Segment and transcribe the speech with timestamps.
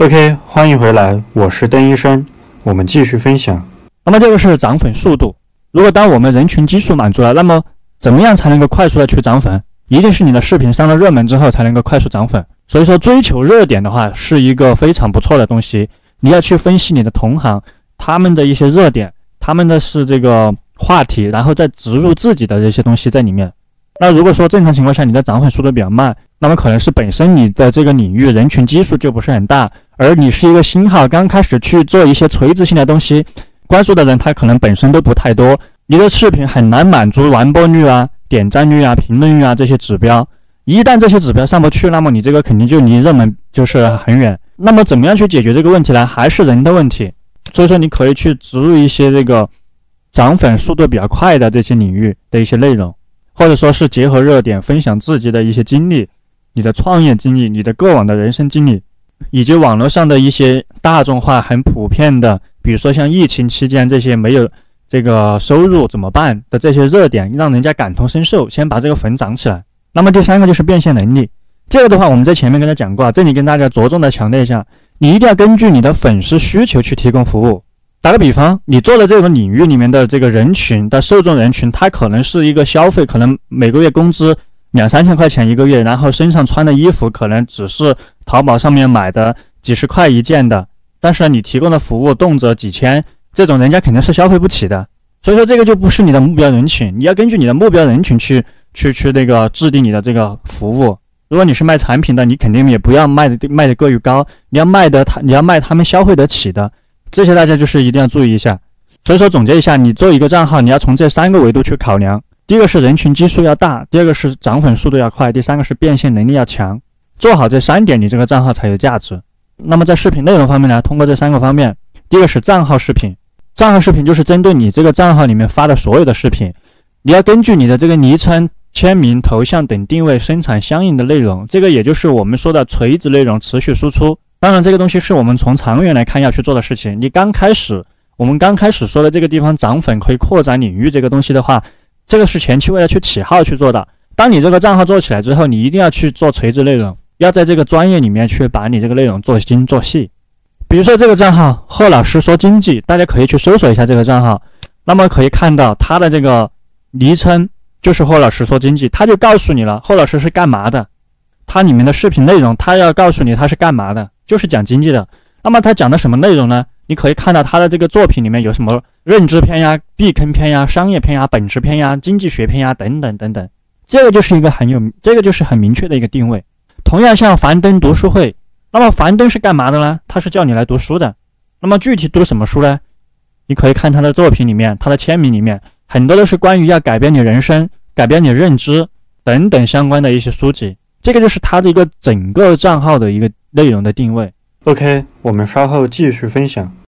[0.00, 2.24] OK，欢迎回来，我是邓医生，
[2.62, 3.62] 我们继续分享。
[4.02, 5.36] 那么这个是涨粉速度。
[5.72, 7.62] 如果当我们人群基数满足了，那么
[7.98, 9.62] 怎么样才能够快速的去涨粉？
[9.88, 12.42] 一定是你的视频上了热门之后才能够快速涨粉。
[12.66, 15.86] 所以说，追求热点的话是一个非常不错的东西。
[16.20, 17.62] 你要去分析你的同行
[17.98, 23.52] 他们的一些热点，他们的是这个话题，然后再植入自己的这些东西在里面。
[24.00, 29.70] 那如果说正常情况下你的涨粉速度比较慢，那么可能是本身你的这个领域人群基数就不是很大。
[29.98, 33.22] 而你是一个新号，刚开始去做一些垂直性的东西，
[33.66, 35.54] 关注的人他可能本身都不太多，
[35.86, 40.26] 你的视频很难满足完播率啊、点赞率啊、评论率啊这些指标。
[40.64, 44.38] 一旦这些指标上不去，那么你这个肯定就离热门就是很远。
[44.56, 46.06] 那么怎么样去解决这个问题呢？
[46.06, 47.12] 还是人的问题。
[47.52, 49.46] 所以说你可以去植入一些这个
[50.12, 52.94] 涨粉速度比较快的这些领域的一些内容，
[53.34, 56.08] 或者说是结合热点分享自己的一些经历，
[56.52, 58.82] 你的创业经历、你的过往的人生经历。
[59.30, 64.48] 以及网络上的一些大众化、很普遍的，比如说像疫情期间这些没有
[64.88, 69.62] 这个收入怎么办的这些热点，让人家感同身受，先把这个粉涨起来。
[69.92, 71.28] 那么第三个就是变现能力，
[71.68, 77.62] 这个的话我们在前面跟他讲过，这里跟大家着重的强调一下，你一定要根据你的粉丝需求去提供服务。
[78.00, 84.34] 打个比方，你做的这个领域里面的这个人群的受众人群，他可能是一个消费，可能每个月工资。
[84.72, 90.66] 两三千块钱一个月，然后身上穿的衣服可能只是淘宝上面买的几十块一件的，
[91.00, 94.86] 但是你提供的服务动辄几千，这种人家肯定是消费不起的。
[95.22, 100.96] 所以说这个就不是你的目标人群，你要根据你的目标人群去去去那个制定你的这个服务。
[101.28, 106.70] 如果你是卖产品的，你肯定也不要卖的卖的过于高，你要卖的他你要卖他们消费得起的，
[107.10, 108.58] 这些大家就是一定要注意一下。
[109.04, 112.20] 所以说总结一下，你做一个账号，你要从这三个维度去考量。
[112.50, 116.80] 第一个是人群基数要大，第二个是涨粉速度要快，第三个是变现能力要强。
[117.16, 119.22] 做好这三点，你这个账号才有价值。
[119.56, 120.82] 那么在视频内容方面呢？
[120.82, 121.76] 通过这三个方面，
[122.08, 123.14] 第一个是账号视频，
[123.54, 126.52] 账号视频就是针对你这个账号里面发的所有的视频，
[127.02, 131.46] 你要根据你的这个昵称、签名、头像等定位生产相应的内容。
[131.46, 134.18] 这个也就是我们说的垂直内容持续输出。
[134.40, 137.00] 当然，这个东西是我们从长远来看要去做的事情。
[137.00, 137.84] 你刚开始，
[138.16, 141.62] 我们刚开始说的这个地方涨粉可以扩展领域这个东西的话。
[142.10, 143.86] 这个是前期为了去起号去做的。
[144.16, 150.10] 当你这个账号做起来之后，你一定要去做垂直内容，要在这个专业里面去把你这个内容做精做细。
[150.66, 154.42] 比如说这个账号贺老师说经济，大家可以去搜索一下这个账号，
[154.84, 156.50] 那么可以看到他的这个
[156.90, 157.48] 昵称
[157.80, 160.84] 就是贺老师说经济，他就告诉你了贺老师是干嘛的，
[161.46, 165.06] 他里面的视频内容他要告诉你他是干嘛的，就是讲经济的。
[165.44, 166.66] 那么他讲的什么内容呢？
[166.86, 173.48] 你可以看到他的这个作品里面有什么认知篇呀、避坑篇呀、商业篇呀、本质篇呀、经济学篇呀等等等等，
[173.84, 176.44] 这个就是一个很有，这个就是很明确的一个定位。
[176.84, 178.32] 同样像樊登读书会，
[178.70, 179.98] 那么樊登是干嘛的呢？
[180.06, 181.12] 他是叫你来读书的。
[181.58, 182.78] 那么具体读什么书呢？
[183.48, 188.86] 你可以看他的作品里面，他的签名里面很多都是关于要改变你人生、改变你认知
[189.24, 190.76] 等等相关的一些书籍。
[191.02, 194.32] 这个就是他的一个整个账号的一个内容的定位。
[194.66, 196.72] OK，我们稍后继续分享。